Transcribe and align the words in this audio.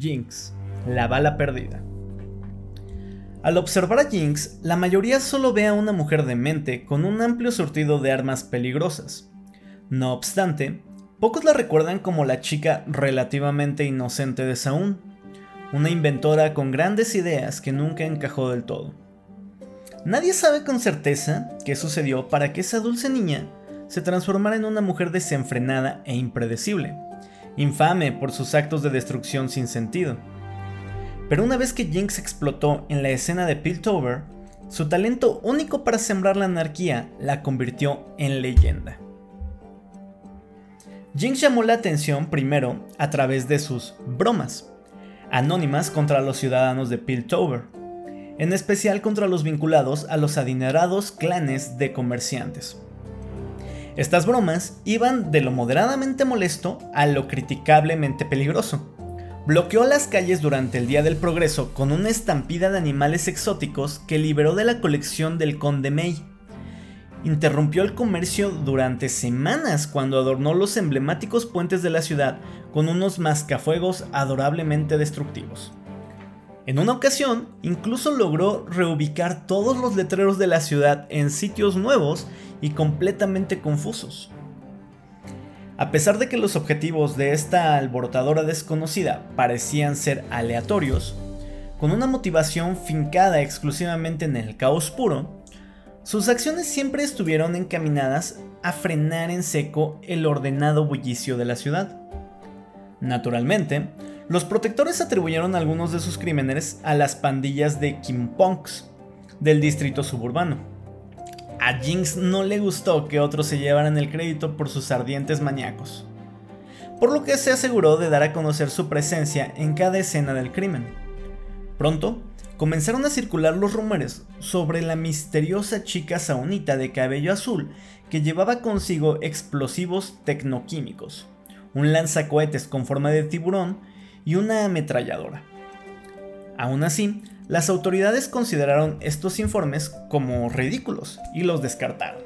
Jinx, 0.00 0.54
la 0.88 1.06
bala 1.08 1.36
perdida. 1.36 1.82
Al 3.42 3.58
observar 3.58 3.98
a 3.98 4.08
Jinx, 4.08 4.58
la 4.62 4.76
mayoría 4.76 5.20
solo 5.20 5.52
ve 5.52 5.66
a 5.66 5.74
una 5.74 5.92
mujer 5.92 6.24
demente 6.24 6.86
con 6.86 7.04
un 7.04 7.20
amplio 7.20 7.52
surtido 7.52 7.98
de 7.98 8.10
armas 8.10 8.42
peligrosas. 8.42 9.30
No 9.90 10.14
obstante, 10.14 10.82
pocos 11.18 11.44
la 11.44 11.52
recuerdan 11.52 11.98
como 11.98 12.24
la 12.24 12.40
chica 12.40 12.84
relativamente 12.86 13.84
inocente 13.84 14.44
de 14.46 14.56
Saúl, 14.56 14.98
una 15.72 15.90
inventora 15.90 16.54
con 16.54 16.70
grandes 16.70 17.14
ideas 17.14 17.60
que 17.60 17.72
nunca 17.72 18.04
encajó 18.04 18.50
del 18.50 18.64
todo. 18.64 18.94
Nadie 20.06 20.32
sabe 20.32 20.64
con 20.64 20.80
certeza 20.80 21.50
qué 21.66 21.76
sucedió 21.76 22.28
para 22.28 22.54
que 22.54 22.62
esa 22.62 22.80
dulce 22.80 23.10
niña 23.10 23.48
se 23.88 24.00
transformara 24.00 24.56
en 24.56 24.64
una 24.64 24.80
mujer 24.80 25.10
desenfrenada 25.10 26.02
e 26.06 26.16
impredecible, 26.16 26.96
infame 27.56 28.12
por 28.12 28.32
sus 28.32 28.54
actos 28.54 28.82
de 28.82 28.90
destrucción 28.90 29.48
sin 29.48 29.68
sentido. 29.68 30.16
Pero 31.28 31.44
una 31.44 31.56
vez 31.56 31.72
que 31.72 31.86
Jinx 31.86 32.18
explotó 32.18 32.86
en 32.88 33.02
la 33.02 33.10
escena 33.10 33.46
de 33.46 33.56
Piltover, 33.56 34.22
su 34.68 34.88
talento 34.88 35.40
único 35.42 35.84
para 35.84 35.98
sembrar 35.98 36.36
la 36.36 36.44
anarquía 36.46 37.10
la 37.18 37.42
convirtió 37.42 38.06
en 38.18 38.42
leyenda. 38.42 38.98
Jinx 41.16 41.40
llamó 41.40 41.62
la 41.64 41.74
atención 41.74 42.26
primero 42.26 42.86
a 42.98 43.10
través 43.10 43.48
de 43.48 43.58
sus 43.58 43.94
bromas, 44.06 44.72
anónimas 45.30 45.90
contra 45.90 46.20
los 46.20 46.36
ciudadanos 46.36 46.88
de 46.88 46.98
Piltover, 46.98 47.62
en 48.38 48.52
especial 48.52 49.00
contra 49.02 49.26
los 49.26 49.42
vinculados 49.42 50.06
a 50.08 50.16
los 50.16 50.38
adinerados 50.38 51.10
clanes 51.10 51.78
de 51.78 51.92
comerciantes. 51.92 52.80
Estas 53.96 54.24
bromas 54.24 54.80
iban 54.84 55.30
de 55.30 55.40
lo 55.40 55.50
moderadamente 55.50 56.24
molesto 56.24 56.78
a 56.94 57.06
lo 57.06 57.26
criticablemente 57.26 58.24
peligroso, 58.24 58.94
bloqueó 59.46 59.84
las 59.84 60.06
calles 60.06 60.40
durante 60.40 60.78
el 60.78 60.86
Día 60.86 61.02
del 61.02 61.16
Progreso 61.16 61.74
con 61.74 61.90
una 61.90 62.08
estampida 62.08 62.70
de 62.70 62.78
animales 62.78 63.26
exóticos 63.26 63.98
que 63.98 64.18
liberó 64.18 64.54
de 64.54 64.64
la 64.64 64.80
colección 64.80 65.38
del 65.38 65.58
Conde 65.58 65.90
May. 65.90 66.24
Interrumpió 67.24 67.82
el 67.82 67.94
comercio 67.94 68.50
durante 68.50 69.08
semanas 69.08 69.86
cuando 69.86 70.18
adornó 70.18 70.54
los 70.54 70.76
emblemáticos 70.76 71.44
puentes 71.44 71.82
de 71.82 71.90
la 71.90 72.00
ciudad 72.00 72.38
con 72.72 72.88
unos 72.88 73.18
mascafuegos 73.18 74.04
adorablemente 74.12 74.98
destructivos. 74.98 75.72
En 76.70 76.78
una 76.78 76.92
ocasión, 76.92 77.48
incluso 77.62 78.12
logró 78.12 78.64
reubicar 78.64 79.44
todos 79.48 79.76
los 79.76 79.96
letreros 79.96 80.38
de 80.38 80.46
la 80.46 80.60
ciudad 80.60 81.08
en 81.08 81.30
sitios 81.30 81.74
nuevos 81.74 82.28
y 82.60 82.70
completamente 82.70 83.60
confusos. 83.60 84.30
A 85.78 85.90
pesar 85.90 86.18
de 86.18 86.28
que 86.28 86.36
los 86.36 86.54
objetivos 86.54 87.16
de 87.16 87.32
esta 87.32 87.76
alborotadora 87.76 88.44
desconocida 88.44 89.26
parecían 89.34 89.96
ser 89.96 90.24
aleatorios, 90.30 91.16
con 91.80 91.90
una 91.90 92.06
motivación 92.06 92.76
fincada 92.76 93.40
exclusivamente 93.40 94.26
en 94.26 94.36
el 94.36 94.56
caos 94.56 94.92
puro, 94.92 95.42
sus 96.04 96.28
acciones 96.28 96.68
siempre 96.68 97.02
estuvieron 97.02 97.56
encaminadas 97.56 98.38
a 98.62 98.70
frenar 98.70 99.32
en 99.32 99.42
seco 99.42 100.00
el 100.06 100.24
ordenado 100.24 100.86
bullicio 100.86 101.36
de 101.36 101.46
la 101.46 101.56
ciudad. 101.56 102.00
Naturalmente, 103.00 103.88
los 104.30 104.46
protectores 104.46 105.02
atribuyeron 105.02 105.54
algunos 105.54 105.92
de 105.92 106.00
sus 106.00 106.16
crímenes 106.16 106.80
a 106.82 106.94
las 106.94 107.16
pandillas 107.16 107.80
de 107.80 108.00
Kimpunks 108.00 108.88
del 109.40 109.60
distrito 109.60 110.02
suburbano 110.02 110.70
a 111.62 111.74
Jinx 111.74 112.16
no 112.16 112.42
le 112.42 112.58
gustó 112.58 113.06
que 113.06 113.20
otros 113.20 113.46
se 113.46 113.58
llevaran 113.58 113.98
el 113.98 114.10
crédito 114.10 114.56
por 114.56 114.70
sus 114.70 114.90
ardientes 114.90 115.42
maníacos, 115.42 116.06
por 116.98 117.12
lo 117.12 117.22
que 117.22 117.36
se 117.36 117.52
aseguró 117.52 117.98
de 117.98 118.08
dar 118.08 118.22
a 118.22 118.32
conocer 118.32 118.70
su 118.70 118.88
presencia 118.88 119.52
en 119.56 119.74
cada 119.74 119.98
escena 119.98 120.32
del 120.32 120.52
crimen. 120.52 120.86
Pronto, 121.76 122.22
comenzaron 122.56 123.04
a 123.04 123.10
circular 123.10 123.58
los 123.58 123.74
rumores 123.74 124.24
sobre 124.38 124.80
la 124.80 124.96
misteriosa 124.96 125.84
chica 125.84 126.18
saunita 126.18 126.78
de 126.78 126.92
cabello 126.92 127.30
azul 127.30 127.70
que 128.08 128.22
llevaba 128.22 128.62
consigo 128.62 129.18
explosivos 129.20 130.18
tecnoquímicos, 130.24 131.28
un 131.74 131.92
lanzacohetes 131.92 132.68
con 132.68 132.86
forma 132.86 133.10
de 133.10 133.24
tiburón 133.24 133.80
y 134.24 134.36
una 134.36 134.64
ametralladora. 134.64 135.42
Aún 136.56 136.84
así, 136.84 137.22
las 137.48 137.68
autoridades 137.68 138.28
consideraron 138.28 138.96
estos 139.00 139.38
informes 139.38 139.94
como 140.08 140.48
ridículos 140.48 141.18
y 141.34 141.42
los 141.42 141.62
descartaron. 141.62 142.22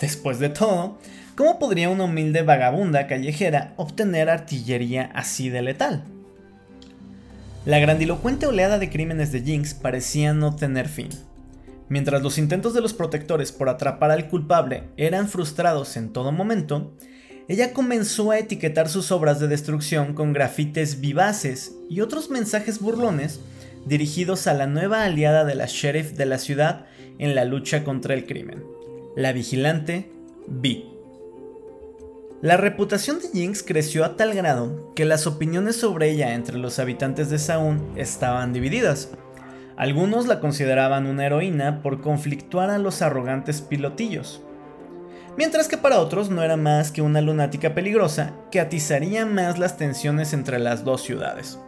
Después 0.00 0.38
de 0.38 0.48
todo, 0.48 0.98
¿cómo 1.36 1.58
podría 1.58 1.90
una 1.90 2.04
humilde 2.04 2.42
vagabunda 2.42 3.06
callejera 3.06 3.74
obtener 3.76 4.30
artillería 4.30 5.10
así 5.14 5.48
de 5.48 5.62
letal? 5.62 6.04
La 7.66 7.80
grandilocuente 7.80 8.46
oleada 8.46 8.78
de 8.78 8.90
crímenes 8.90 9.32
de 9.32 9.42
Jinx 9.42 9.74
parecía 9.74 10.32
no 10.32 10.54
tener 10.54 10.88
fin. 10.88 11.08
Mientras 11.88 12.22
los 12.22 12.38
intentos 12.38 12.74
de 12.74 12.80
los 12.80 12.94
protectores 12.94 13.52
por 13.52 13.68
atrapar 13.68 14.10
al 14.10 14.28
culpable 14.28 14.84
eran 14.96 15.28
frustrados 15.28 15.96
en 15.96 16.12
todo 16.12 16.32
momento, 16.32 16.92
ella 17.48 17.72
comenzó 17.72 18.32
a 18.32 18.38
etiquetar 18.38 18.88
sus 18.88 19.12
obras 19.12 19.38
de 19.38 19.46
destrucción 19.46 20.14
con 20.14 20.32
grafites 20.32 21.00
vivaces 21.00 21.76
y 21.88 22.00
otros 22.00 22.28
mensajes 22.28 22.80
burlones 22.80 23.40
dirigidos 23.84 24.48
a 24.48 24.54
la 24.54 24.66
nueva 24.66 25.04
aliada 25.04 25.44
de 25.44 25.54
la 25.54 25.66
sheriff 25.66 26.12
de 26.12 26.26
la 26.26 26.38
ciudad 26.38 26.86
en 27.18 27.34
la 27.34 27.44
lucha 27.44 27.84
contra 27.84 28.14
el 28.14 28.26
crimen, 28.26 28.64
la 29.14 29.32
vigilante 29.32 30.10
B. 30.48 30.84
La 32.42 32.56
reputación 32.56 33.20
de 33.20 33.28
Jinx 33.28 33.62
creció 33.62 34.04
a 34.04 34.16
tal 34.16 34.34
grado 34.34 34.92
que 34.94 35.04
las 35.04 35.26
opiniones 35.26 35.76
sobre 35.76 36.10
ella 36.10 36.34
entre 36.34 36.58
los 36.58 36.78
habitantes 36.78 37.30
de 37.30 37.38
Saúl 37.38 37.80
estaban 37.96 38.52
divididas. 38.52 39.12
Algunos 39.76 40.26
la 40.26 40.40
consideraban 40.40 41.06
una 41.06 41.26
heroína 41.26 41.82
por 41.82 42.00
conflictuar 42.00 42.70
a 42.70 42.78
los 42.78 43.02
arrogantes 43.02 43.62
pilotillos, 43.62 44.42
mientras 45.36 45.68
que 45.68 45.76
para 45.76 46.00
otros 46.00 46.30
no 46.30 46.42
era 46.42 46.56
más 46.56 46.90
que 46.90 47.02
una 47.02 47.20
lunática 47.20 47.74
peligrosa 47.74 48.34
que 48.50 48.60
atizaría 48.60 49.26
más 49.26 49.58
las 49.58 49.76
tensiones 49.76 50.32
entre 50.32 50.58
las 50.58 50.84
dos 50.84 51.02
ciudades. 51.02 51.58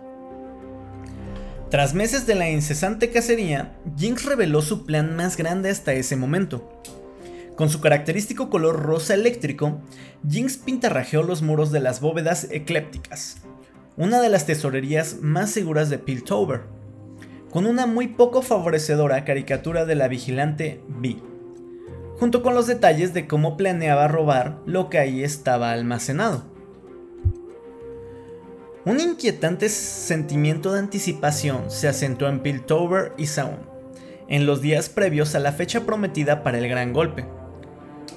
Tras 1.70 1.92
meses 1.92 2.26
de 2.26 2.34
la 2.34 2.48
incesante 2.48 3.10
cacería, 3.10 3.76
Jinx 3.96 4.24
reveló 4.24 4.62
su 4.62 4.86
plan 4.86 5.14
más 5.16 5.36
grande 5.36 5.68
hasta 5.68 5.92
ese 5.92 6.16
momento. 6.16 6.82
Con 7.56 7.68
su 7.68 7.80
característico 7.80 8.48
color 8.48 8.82
rosa 8.82 9.12
eléctrico, 9.12 9.82
Jinx 10.26 10.56
pintarrajeó 10.56 11.22
los 11.22 11.42
muros 11.42 11.70
de 11.70 11.80
las 11.80 12.00
bóvedas 12.00 12.48
eclépticas, 12.50 13.42
una 13.98 14.20
de 14.22 14.30
las 14.30 14.46
tesorerías 14.46 15.16
más 15.20 15.50
seguras 15.50 15.90
de 15.90 15.98
Piltover, 15.98 16.62
con 17.50 17.66
una 17.66 17.86
muy 17.86 18.08
poco 18.08 18.40
favorecedora 18.40 19.24
caricatura 19.24 19.84
de 19.84 19.94
la 19.94 20.08
vigilante 20.08 20.80
B, 20.88 21.16
junto 22.18 22.42
con 22.42 22.54
los 22.54 22.66
detalles 22.66 23.14
de 23.14 23.26
cómo 23.26 23.56
planeaba 23.56 24.08
robar 24.08 24.58
lo 24.66 24.88
que 24.90 24.98
ahí 24.98 25.22
estaba 25.22 25.72
almacenado. 25.72 26.42
Un 28.84 29.00
inquietante 29.00 29.68
sentimiento 29.68 30.72
de 30.72 30.80
anticipación 30.80 31.70
se 31.70 31.88
acentuó 31.88 32.28
en 32.28 32.40
Piltover 32.40 33.12
y 33.16 33.26
Sound 33.26 33.68
en 34.28 34.46
los 34.46 34.60
días 34.60 34.88
previos 34.88 35.34
a 35.34 35.40
la 35.40 35.52
fecha 35.52 35.86
prometida 35.86 36.42
para 36.42 36.58
el 36.58 36.68
gran 36.68 36.92
golpe. 36.92 37.26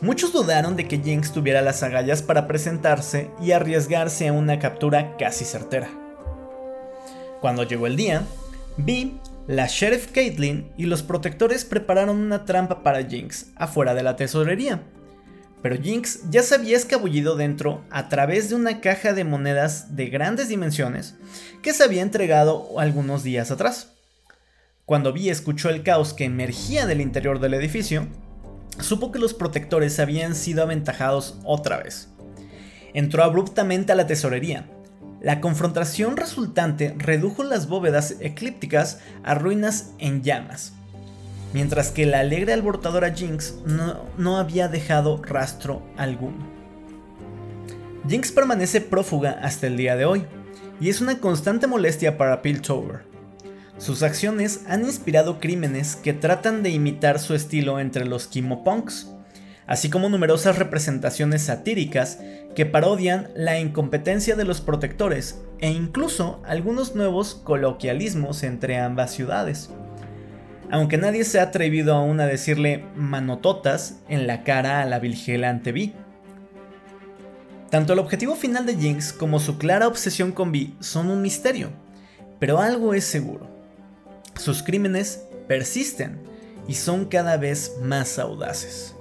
Muchos 0.02 0.34
dudaron 0.34 0.76
de 0.76 0.88
que 0.88 0.98
Jinx 0.98 1.32
tuviera 1.32 1.62
las 1.62 1.84
agallas 1.84 2.22
para 2.22 2.48
presentarse 2.48 3.30
y 3.42 3.52
arriesgarse 3.52 4.28
a 4.28 4.34
una 4.34 4.60
captura 4.60 5.16
casi 5.18 5.46
certera. 5.46 5.90
Cuando 7.40 7.64
llegó 7.64 7.88
el 7.88 7.96
día, 7.96 8.24
Vi, 8.78 9.20
la 9.52 9.68
sheriff 9.68 10.12
Caitlyn 10.12 10.72
y 10.78 10.86
los 10.86 11.04
protectores 11.04 11.66
prepararon 11.66 12.18
una 12.18 12.46
trampa 12.46 12.84
para 12.84 13.04
Jinx 13.04 13.48
afuera 13.56 13.94
de 13.94 14.04
la 14.04 14.16
tesorería 14.16 14.82
pero 15.62 15.80
Jinx 15.80 16.30
ya 16.30 16.42
se 16.42 16.56
había 16.56 16.76
escabullido 16.76 17.36
dentro 17.36 17.84
a 17.92 18.10
través 18.10 18.50
de 18.50 18.56
una 18.56 18.82
caja 18.82 19.14
de 19.14 19.24
monedas 19.24 19.96
de 19.96 20.08
grandes 20.08 20.50
dimensiones 20.50 21.16
que 21.62 21.74
se 21.74 21.84
había 21.84 22.02
entregado 22.02 22.80
algunos 22.80 23.24
días 23.24 23.52
atrás. 23.52 23.92
Cuando 24.86 25.14
Vi 25.14 25.30
escuchó 25.30 25.70
el 25.70 25.84
caos 25.84 26.14
que 26.14 26.26
emergía 26.26 26.88
del 26.88 27.00
interior 27.00 27.40
del 27.40 27.54
edificio, 27.54 28.08
supo 28.80 29.12
que 29.12 29.20
los 29.20 29.36
protectores 29.36 30.00
habían 30.00 30.34
sido 30.36 30.64
aventajados 30.64 31.38
otra 31.44 31.78
vez. 31.78 32.10
Entró 32.94 33.24
abruptamente 33.24 33.92
a 33.92 33.96
la 33.96 34.08
tesorería. 34.08 34.68
La 35.22 35.40
confrontación 35.40 36.18
resultante 36.18 36.96
redujo 36.98 37.44
las 37.44 37.68
bóvedas 37.68 38.16
eclípticas 38.20 39.00
a 39.24 39.36
ruinas 39.36 39.92
en 40.00 40.24
llamas 40.24 40.74
mientras 41.54 41.92
que 41.92 42.06
la 42.06 42.20
alegre 42.20 42.54
alborotadora 42.54 43.14
Jinx 43.14 43.56
no, 44.18 44.38
había 44.38 44.68
dejado 44.68 45.22
rastro 45.24 45.82
alguno. 45.98 46.50
Jinx 48.08 48.32
permanece 48.32 48.82
prófuga 48.82 49.40
hasta 49.42 49.68
el 49.68 49.78
día 49.78 49.96
de 49.96 50.06
hoy, 50.06 50.26
y 50.80 50.90
es 50.90 51.02
una 51.02 51.20
constante 51.20 51.68
molestia 51.68 52.18
para 52.18 52.42
Piltover. 52.42 53.02
Sus 53.78 54.04
acciones 54.04 54.62
han 54.68 54.86
inspirado 54.86 55.40
crímenes 55.40 55.96
que 55.96 56.14
tratan 56.14 56.64
de 56.64 56.70
imitar 56.70 57.20
su 57.20 57.36
estilo 57.36 57.80
entre 57.80 58.06
los 58.06 58.28
Kimopunks, 58.28 59.10
así 59.68 59.90
como 59.90 60.10
numerosas 60.10 60.58
representaciones 60.58 61.44
satíricas 61.44 62.20
que 62.56 62.66
parodian 62.66 63.30
la 63.36 63.60
incompetencia 63.60 64.36
de 64.36 64.46
los 64.46 64.62
protectores 64.62 65.42
e 65.60 65.70
incluso 65.70 66.42
algunos 66.46 66.96
nuevos 66.96 67.36
coloquialismos 67.36 68.44
entre 68.44 68.78
ambas 68.78 69.12
ciudades. 69.12 69.70
Aunque 70.70 70.98
nadie 70.98 71.24
se 71.24 71.40
ha 71.40 71.44
atrevido 71.44 71.96
aún 71.96 72.20
a 72.20 72.26
decirle 72.26 72.86
manototas 72.96 74.00
en 74.08 74.28
la 74.28 74.44
cara 74.44 74.82
a 74.82 74.86
la 74.86 75.00
vigilante 75.00 75.72
Vi. 75.72 75.94
Tanto 77.70 77.94
el 77.94 78.00
objetivo 78.00 78.36
final 78.36 78.66
de 78.66 78.76
Jinx 78.76 79.14
como 79.14 79.40
su 79.40 79.58
clara 79.58 79.88
obsesión 79.88 80.32
con 80.32 80.52
Vi 80.52 80.76
son 80.80 81.10
un 81.10 81.22
misterio, 81.22 81.72
pero 82.40 82.60
algo 82.60 82.94
es 82.94 83.06
seguro. 83.06 83.50
Sus 84.36 84.64
crímenes 84.64 85.26
persisten 85.48 86.20
y 86.68 86.74
son 86.74 87.06
cada 87.06 87.38
vez 87.38 87.78
más 87.82 88.18
audaces. 88.18 88.96